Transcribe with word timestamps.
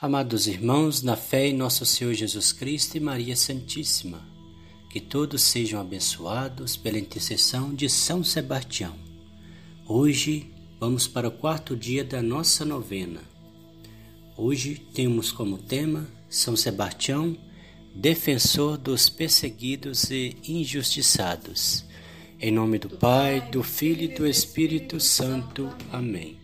Amados 0.00 0.48
irmãos, 0.48 1.02
na 1.02 1.16
fé 1.16 1.46
em 1.46 1.52
nosso 1.54 1.86
Senhor 1.86 2.12
Jesus 2.14 2.52
Cristo 2.52 2.96
e 2.96 3.00
Maria 3.00 3.36
Santíssima, 3.36 4.20
que 4.90 5.00
todos 5.00 5.42
sejam 5.42 5.80
abençoados 5.80 6.76
pela 6.76 6.98
intercessão 6.98 7.72
de 7.72 7.88
São 7.88 8.24
Sebastião. 8.24 8.92
Hoje 9.86 10.52
vamos 10.80 11.06
para 11.06 11.28
o 11.28 11.30
quarto 11.30 11.76
dia 11.76 12.04
da 12.04 12.20
nossa 12.20 12.64
novena. 12.64 13.20
Hoje 14.36 14.74
temos 14.92 15.30
como 15.30 15.58
tema 15.58 16.08
São 16.28 16.56
Sebastião, 16.56 17.38
defensor 17.94 18.76
dos 18.76 19.08
perseguidos 19.08 20.10
e 20.10 20.36
injustiçados. 20.46 21.84
Em 22.40 22.50
nome 22.50 22.80
do 22.80 22.90
Pai, 22.90 23.48
do 23.48 23.62
Filho 23.62 24.02
e 24.02 24.08
do 24.08 24.26
Espírito 24.26 24.98
Santo. 24.98 25.72
Amém. 25.92 26.43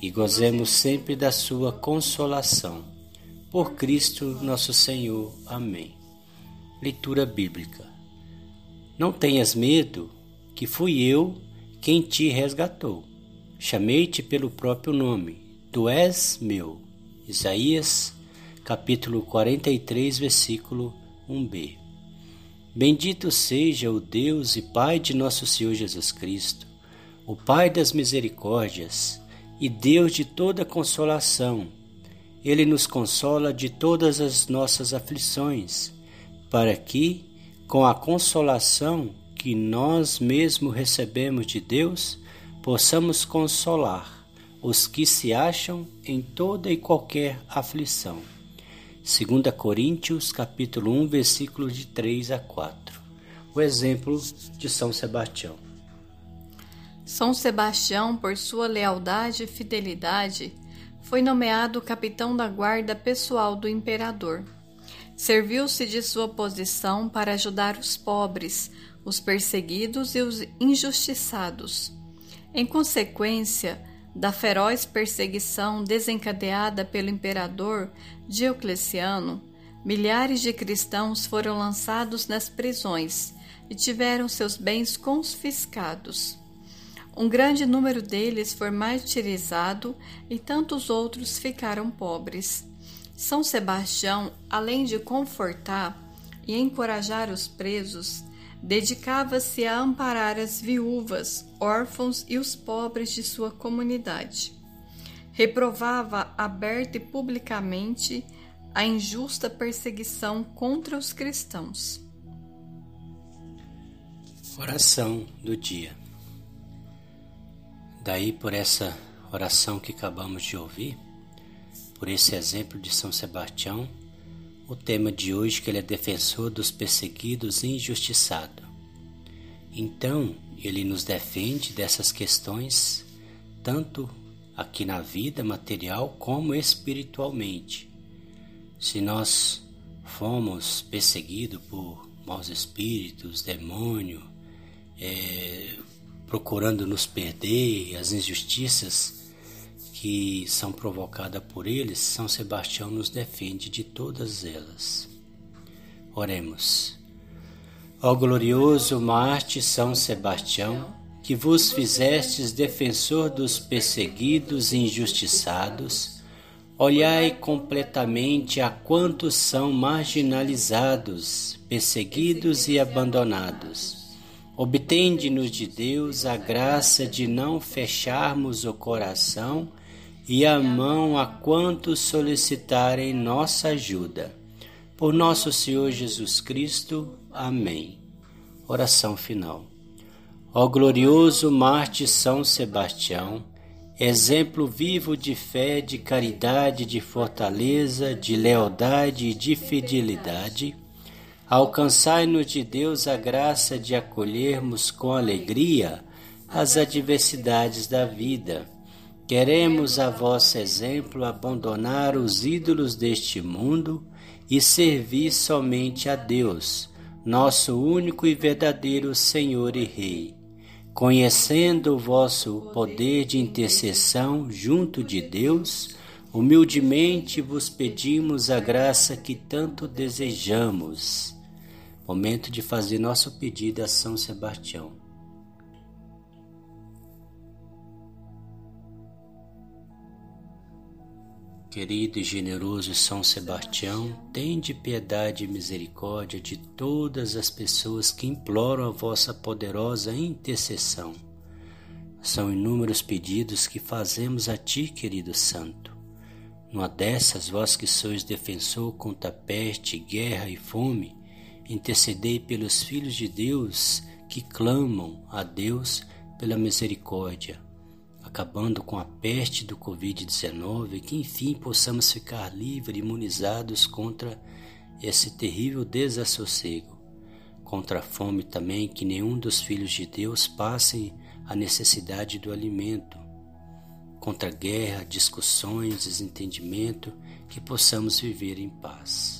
e 0.00 0.10
gozemos 0.10 0.70
sempre 0.70 1.14
da 1.14 1.30
sua 1.30 1.72
consolação. 1.72 2.84
Por 3.50 3.74
Cristo 3.74 4.38
nosso 4.42 4.72
Senhor. 4.72 5.32
Amém. 5.46 5.94
Leitura 6.82 7.26
bíblica. 7.26 7.86
Não 8.98 9.12
tenhas 9.12 9.54
medo, 9.54 10.10
que 10.54 10.66
fui 10.66 11.02
eu 11.02 11.34
quem 11.80 12.02
te 12.02 12.28
resgatou. 12.28 13.04
Chamei-te 13.58 14.22
pelo 14.22 14.50
próprio 14.50 14.92
nome. 14.92 15.42
Tu 15.72 15.88
és 15.88 16.38
meu. 16.40 16.80
Isaías, 17.28 18.12
capítulo 18.64 19.22
43, 19.22 20.18
versículo 20.18 20.94
1b. 21.28 21.76
Bendito 22.74 23.30
seja 23.30 23.90
o 23.90 24.00
Deus 24.00 24.56
e 24.56 24.62
Pai 24.62 24.98
de 24.98 25.14
nosso 25.14 25.44
Senhor 25.46 25.74
Jesus 25.74 26.12
Cristo, 26.12 26.66
o 27.26 27.34
Pai 27.34 27.68
das 27.68 27.92
misericórdias, 27.92 29.19
e 29.60 29.68
Deus 29.68 30.12
de 30.12 30.24
toda 30.24 30.64
consolação. 30.64 31.68
Ele 32.42 32.64
nos 32.64 32.86
consola 32.86 33.52
de 33.52 33.68
todas 33.68 34.20
as 34.20 34.48
nossas 34.48 34.94
aflições, 34.94 35.92
para 36.48 36.74
que, 36.74 37.24
com 37.68 37.84
a 37.84 37.94
consolação 37.94 39.10
que 39.36 39.54
nós 39.54 40.18
mesmos 40.18 40.74
recebemos 40.74 41.46
de 41.46 41.60
Deus, 41.60 42.18
possamos 42.62 43.24
consolar 43.24 44.26
os 44.62 44.86
que 44.86 45.04
se 45.04 45.32
acham 45.32 45.86
em 46.04 46.20
toda 46.20 46.70
e 46.70 46.76
qualquer 46.76 47.40
aflição. 47.48 48.18
2 49.02 49.54
Coríntios 49.56 50.32
capítulo 50.32 50.92
1, 50.92 51.06
versículos 51.08 51.76
de 51.76 51.86
3 51.86 52.30
a 52.30 52.38
4. 52.38 53.00
O 53.54 53.60
exemplo 53.60 54.20
de 54.56 54.68
São 54.68 54.92
Sebastião. 54.92 55.69
São 57.10 57.34
Sebastião, 57.34 58.16
por 58.16 58.36
sua 58.36 58.68
lealdade 58.68 59.42
e 59.42 59.46
fidelidade, 59.48 60.54
foi 61.02 61.20
nomeado 61.20 61.82
capitão 61.82 62.36
da 62.36 62.46
guarda 62.46 62.94
pessoal 62.94 63.56
do 63.56 63.68
imperador. 63.68 64.44
Serviu-se 65.16 65.86
de 65.86 66.02
sua 66.02 66.28
posição 66.28 67.08
para 67.08 67.32
ajudar 67.32 67.76
os 67.76 67.96
pobres, 67.96 68.70
os 69.04 69.18
perseguidos 69.18 70.14
e 70.14 70.22
os 70.22 70.46
injustiçados. 70.60 71.92
Em 72.54 72.64
consequência 72.64 73.84
da 74.14 74.30
feroz 74.30 74.84
perseguição 74.84 75.82
desencadeada 75.82 76.84
pelo 76.84 77.10
imperador 77.10 77.90
Diocleciano, 78.28 79.42
milhares 79.84 80.40
de 80.40 80.52
cristãos 80.52 81.26
foram 81.26 81.58
lançados 81.58 82.28
nas 82.28 82.48
prisões 82.48 83.34
e 83.68 83.74
tiveram 83.74 84.28
seus 84.28 84.56
bens 84.56 84.96
confiscados. 84.96 86.39
Um 87.16 87.28
grande 87.28 87.66
número 87.66 88.00
deles 88.00 88.52
foi 88.52 88.70
martirizado 88.70 89.96
e 90.28 90.38
tantos 90.38 90.88
outros 90.88 91.38
ficaram 91.38 91.90
pobres. 91.90 92.66
São 93.16 93.44
Sebastião, 93.44 94.32
além 94.48 94.84
de 94.84 94.98
confortar 94.98 96.00
e 96.46 96.56
encorajar 96.56 97.30
os 97.30 97.46
presos, 97.46 98.24
dedicava-se 98.62 99.66
a 99.66 99.78
amparar 99.78 100.38
as 100.38 100.60
viúvas, 100.60 101.46
órfãos 101.60 102.24
e 102.28 102.38
os 102.38 102.56
pobres 102.56 103.12
de 103.12 103.22
sua 103.22 103.50
comunidade. 103.50 104.52
Reprovava 105.32 106.32
aberta 106.36 106.96
e 106.96 107.00
publicamente 107.00 108.24
a 108.74 108.84
injusta 108.84 109.50
perseguição 109.50 110.44
contra 110.44 110.96
os 110.96 111.12
cristãos. 111.12 112.00
Oração 114.58 115.26
do 115.42 115.56
dia. 115.56 115.99
Daí, 118.02 118.32
por 118.32 118.54
essa 118.54 118.98
oração 119.32 119.78
que 119.78 119.92
acabamos 119.92 120.42
de 120.42 120.56
ouvir, 120.56 120.96
por 121.98 122.08
esse 122.08 122.34
exemplo 122.34 122.80
de 122.80 122.90
São 122.90 123.12
Sebastião, 123.12 123.88
o 124.66 124.74
tema 124.74 125.12
de 125.12 125.34
hoje 125.34 125.60
que 125.60 125.68
ele 125.68 125.78
é 125.78 125.82
defensor 125.82 126.50
dos 126.50 126.70
perseguidos 126.70 127.62
e 127.62 127.68
injustiçados. 127.68 128.64
Então, 129.72 130.34
ele 130.56 130.82
nos 130.82 131.04
defende 131.04 131.72
dessas 131.72 132.10
questões 132.10 133.04
tanto 133.62 134.08
aqui 134.56 134.84
na 134.84 135.00
vida 135.00 135.44
material 135.44 136.16
como 136.18 136.54
espiritualmente. 136.54 137.90
Se 138.78 139.00
nós 139.00 139.62
fomos 140.04 140.82
perseguidos 140.82 141.60
por 141.62 142.08
maus 142.26 142.48
espíritos, 142.48 143.42
demônio, 143.42 144.22
é, 144.98 145.76
procurando 146.30 146.86
nos 146.86 147.06
perder, 147.06 147.96
as 147.96 148.12
injustiças 148.12 149.32
que 149.92 150.44
são 150.46 150.70
provocadas 150.70 151.42
por 151.52 151.66
eles, 151.66 151.98
São 151.98 152.28
Sebastião 152.28 152.88
nos 152.88 153.10
defende 153.10 153.68
de 153.68 153.82
todas 153.82 154.44
elas. 154.44 155.08
Oremos. 156.14 156.96
Ó 158.00 158.14
glorioso 158.14 159.00
Marte 159.00 159.60
São 159.60 159.92
Sebastião, 159.92 160.94
que 161.20 161.34
vos 161.34 161.72
fizestes 161.72 162.52
defensor 162.52 163.28
dos 163.28 163.58
perseguidos 163.58 164.72
e 164.72 164.78
injustiçados, 164.78 166.20
olhai 166.78 167.32
completamente 167.32 168.60
a 168.60 168.70
quantos 168.70 169.34
são 169.34 169.72
marginalizados, 169.72 171.58
perseguidos 171.68 172.68
e 172.68 172.78
abandonados 172.78 173.99
Obtende-nos 174.62 175.50
de 175.50 175.66
Deus 175.66 176.26
a 176.26 176.36
graça 176.36 177.06
de 177.06 177.26
não 177.26 177.58
fecharmos 177.58 178.66
o 178.66 178.74
coração 178.74 179.70
e 180.28 180.44
a 180.44 180.60
mão 180.60 181.16
a 181.16 181.24
quantos 181.24 181.98
solicitarem 181.98 183.14
nossa 183.14 183.68
ajuda. 183.68 184.36
Por 184.98 185.14
nosso 185.14 185.50
Senhor 185.50 185.90
Jesus 185.90 186.42
Cristo. 186.42 187.08
Amém. 187.32 188.00
Oração 188.68 189.16
final. 189.16 189.64
Ó 190.52 190.68
glorioso 190.68 191.50
Marte 191.50 192.06
São 192.06 192.44
Sebastião, 192.44 193.42
exemplo 193.98 194.66
vivo 194.66 195.16
de 195.16 195.34
fé, 195.34 195.80
de 195.80 195.96
caridade, 195.96 196.84
de 196.84 197.00
fortaleza, 197.00 198.14
de 198.14 198.36
lealdade 198.36 199.28
e 199.28 199.34
de 199.34 199.56
fidelidade, 199.56 200.76
Alcançai-nos 201.50 202.46
de 202.46 202.62
Deus 202.62 203.08
a 203.08 203.16
graça 203.16 203.76
de 203.76 203.96
acolhermos 203.96 204.92
com 204.92 205.10
alegria 205.10 206.04
as 206.46 206.76
adversidades 206.76 207.88
da 207.88 208.06
vida. 208.06 208.70
Queremos 209.26 209.98
a 209.98 210.10
vosso 210.10 210.58
exemplo 210.58 211.24
abandonar 211.24 212.16
os 212.16 212.46
ídolos 212.46 212.94
deste 212.94 213.42
mundo 213.42 214.06
e 214.48 214.60
servir 214.60 215.32
somente 215.32 216.08
a 216.08 216.14
Deus, 216.14 216.88
nosso 217.24 217.76
único 217.82 218.28
e 218.28 218.34
verdadeiro 218.36 219.12
Senhor 219.12 219.74
e 219.74 219.84
Rei. 219.84 220.36
Conhecendo 220.94 221.96
o 221.96 221.98
vosso 221.98 222.70
poder 222.72 223.24
de 223.24 223.38
intercessão 223.38 224.48
junto 224.52 225.02
de 225.02 225.20
Deus, 225.20 225.96
humildemente 226.32 227.40
vos 227.40 227.68
pedimos 227.68 228.50
a 228.50 228.60
graça 228.60 229.16
que 229.16 229.34
tanto 229.34 229.88
desejamos. 229.88 231.39
Momento 232.10 232.50
de 232.50 232.60
fazer 232.60 232.98
nosso 232.98 233.38
pedido 233.38 233.84
a 233.84 233.86
São 233.86 234.16
Sebastião. 234.16 234.94
Querido 241.70 242.18
e 242.18 242.24
generoso 242.24 242.96
São 242.96 243.22
Sebastião, 243.22 244.12
tende 244.32 244.74
piedade 244.74 245.44
e 245.44 245.46
misericórdia 245.46 246.40
de 246.40 246.56
todas 246.56 247.36
as 247.36 247.48
pessoas 247.48 248.10
que 248.10 248.26
imploram 248.26 248.88
a 248.88 248.90
vossa 248.90 249.32
poderosa 249.32 250.12
intercessão. 250.12 251.12
São 252.20 252.52
inúmeros 252.52 253.00
pedidos 253.00 253.68
que 253.68 253.78
fazemos 253.78 254.48
a 254.48 254.56
ti, 254.56 254.88
querido 254.88 255.32
Santo. 255.32 255.96
Numa 256.72 256.88
dessas, 256.88 257.48
vós 257.48 257.76
que 257.76 257.86
sois 257.86 258.24
defensor 258.24 258.94
contra 258.94 259.30
peste, 259.30 259.96
guerra 259.96 260.48
e 260.50 260.56
fome, 260.56 261.19
intercedei 261.72 262.38
pelos 262.38 262.82
filhos 262.82 263.14
de 263.14 263.28
Deus 263.28 264.02
que 264.28 264.42
clamam 264.42 265.24
a 265.30 265.42
Deus 265.42 266.02
pela 266.38 266.56
misericórdia 266.56 267.60
acabando 268.30 268.82
com 268.82 268.96
a 268.96 269.04
peste 269.04 269.64
do 269.64 269.76
Covid-19, 269.76 271.00
que 271.00 271.16
enfim 271.16 271.54
possamos 271.54 272.12
ficar 272.12 272.54
livres 272.54 272.96
e 272.96 273.00
imunizados 273.00 273.86
contra 273.86 274.40
esse 275.02 275.32
terrível 275.32 275.84
desassossego, 275.84 276.96
contra 277.64 277.98
a 277.98 278.02
fome 278.02 278.44
também, 278.44 278.86
que 278.86 279.04
nenhum 279.04 279.38
dos 279.38 279.60
filhos 279.60 279.90
de 279.90 280.06
Deus 280.06 280.46
passe 280.46 281.12
a 281.46 281.56
necessidade 281.56 282.38
do 282.38 282.52
alimento, 282.52 283.18
contra 284.20 284.50
guerra, 284.50 285.04
discussões, 285.04 286.04
desentendimento, 286.04 287.12
que 287.48 287.60
possamos 287.60 288.20
viver 288.20 288.60
em 288.60 288.68
paz. 288.68 289.39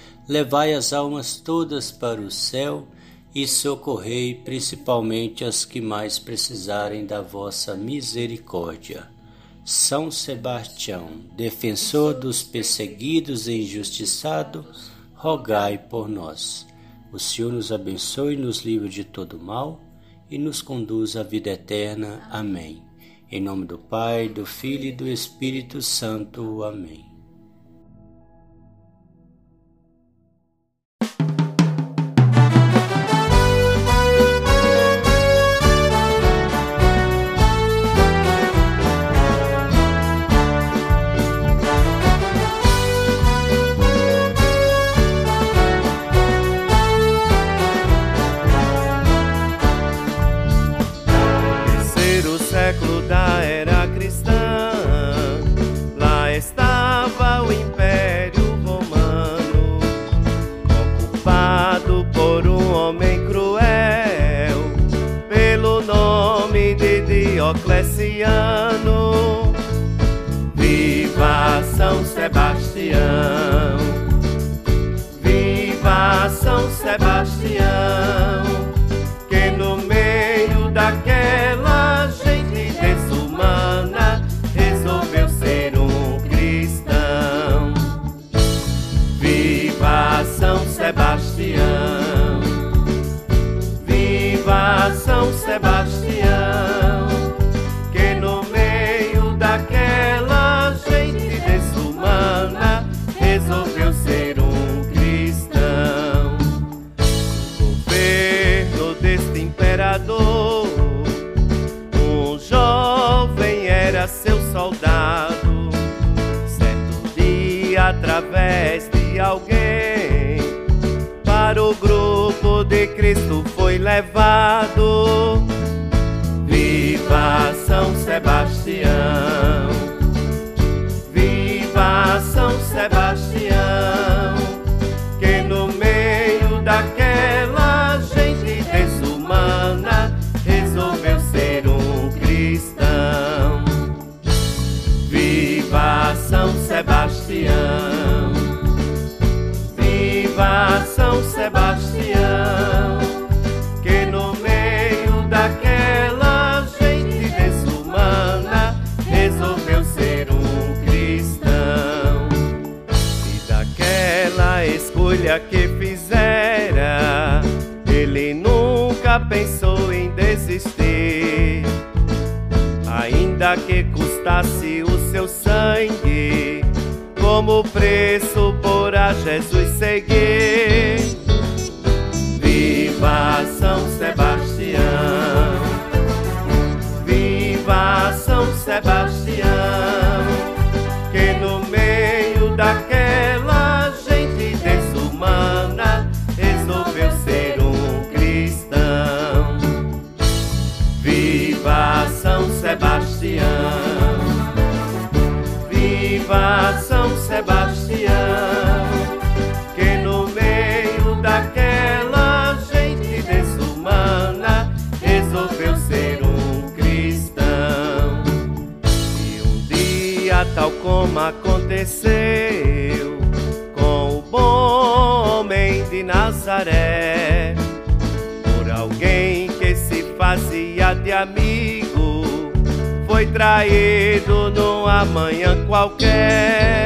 levai 0.27 0.73
as 0.73 0.93
almas 0.93 1.35
todas 1.35 1.91
para 1.91 2.21
o 2.21 2.31
céu 2.31 2.87
e 3.33 3.47
socorrei 3.47 4.35
principalmente 4.35 5.43
as 5.43 5.63
que 5.63 5.79
mais 5.79 6.19
precisarem 6.19 7.05
da 7.05 7.21
vossa 7.21 7.75
misericórdia. 7.75 9.09
São 9.63 10.09
Sebastião, 10.09 11.09
defensor 11.35 12.13
dos 12.15 12.43
perseguidos 12.43 13.47
e 13.47 13.61
injustiçados, 13.61 14.91
rogai 15.13 15.77
por 15.77 16.09
nós. 16.09 16.67
O 17.13 17.19
Senhor 17.19 17.53
nos 17.53 17.71
abençoe, 17.71 18.35
nos 18.35 18.61
livre 18.61 18.89
de 18.89 19.03
todo 19.03 19.39
mal 19.39 19.81
e 20.29 20.37
nos 20.37 20.61
conduz 20.61 21.15
à 21.15 21.23
vida 21.23 21.51
eterna. 21.51 22.27
Amém. 22.31 22.81
Em 23.29 23.39
nome 23.39 23.65
do 23.65 23.77
Pai, 23.77 24.27
do 24.27 24.45
Filho 24.45 24.85
e 24.85 24.91
do 24.91 25.07
Espírito 25.07 25.81
Santo. 25.81 26.63
Amém. 26.63 27.10
Sebastião! 72.91 73.40
Cristo 123.11 123.43
foi 123.57 123.77
levado. 123.77 125.43
Viva 126.47 127.53
São 127.67 127.93
Sebastião! 127.93 128.70
Escolha 165.31 165.39
que 165.39 165.67
fizera, 165.79 167.41
ele 167.87 168.33
nunca 168.33 169.19
pensou 169.19 169.93
em 169.93 170.09
desistir, 170.11 171.63
ainda 172.87 173.55
que 173.55 173.83
custasse 173.85 174.83
o 174.83 175.11
seu 175.11 175.27
sangue 175.27 176.63
como 177.19 177.63
preço 177.63 178.53
por 178.61 178.93
a 178.95 179.13
Jesus 179.13 179.69
seguir. 179.77 180.99
Viva 182.41 183.45
São 183.59 183.87
Sebastião, 183.97 184.81
viva 187.05 188.13
São 188.13 188.45
Sebastião, 188.57 189.10
foi 233.21 233.27
traído 233.27 234.49
num 234.49 234.87
amanhã 234.87 235.55
qualquer. 235.67 236.80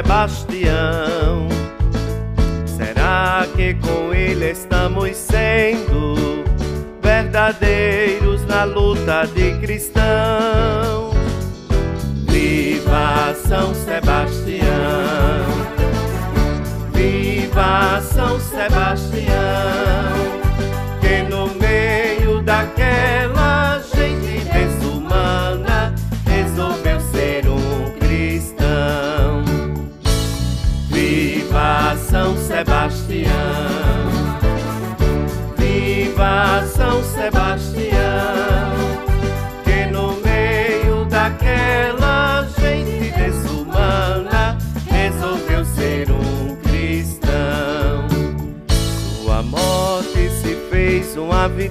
Sebastião. 0.00 1.46
Será 2.64 3.46
que 3.54 3.74
com 3.74 4.14
ele 4.14 4.50
estamos 4.50 5.14
sendo 5.14 6.42
verdadeiros 7.02 8.42
na 8.46 8.64
luta 8.64 9.26
de 9.26 9.58
cristãos? 9.58 11.14
Viva 12.30 13.34
São 13.46 13.74
Sebastião! 13.74 14.64
Viva 16.94 18.00
São 18.00 18.40
Sebastião! 18.40 20.29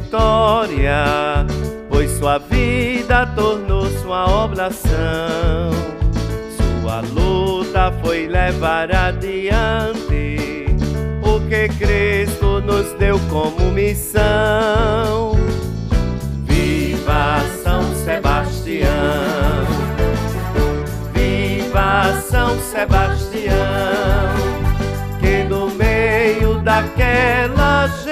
vitória, 0.10 1.46
pois 1.88 2.10
sua 2.18 2.40
vida 2.40 3.28
tornou 3.36 3.86
sua 4.02 4.44
oblação. 4.44 5.70
Sua 6.82 7.02
luta 7.02 7.94
foi 8.04 8.28
levar 8.28 8.92
adiante 8.92 10.66
o 11.22 11.40
que 11.48 11.70
Cristo 11.78 12.60
nos 12.62 12.92
deu 12.94 13.20
como 13.30 13.72
missão. 13.72 15.34
Viva 16.46 17.42
São 17.64 17.84
Sebastião! 18.04 18.90
Viva 21.14 22.20
São 22.28 22.60
Sebastião! 22.60 23.54
Que 25.20 25.44
no 25.44 25.70
meio 25.70 26.60
daquela 26.62 27.88
gente 28.04 28.09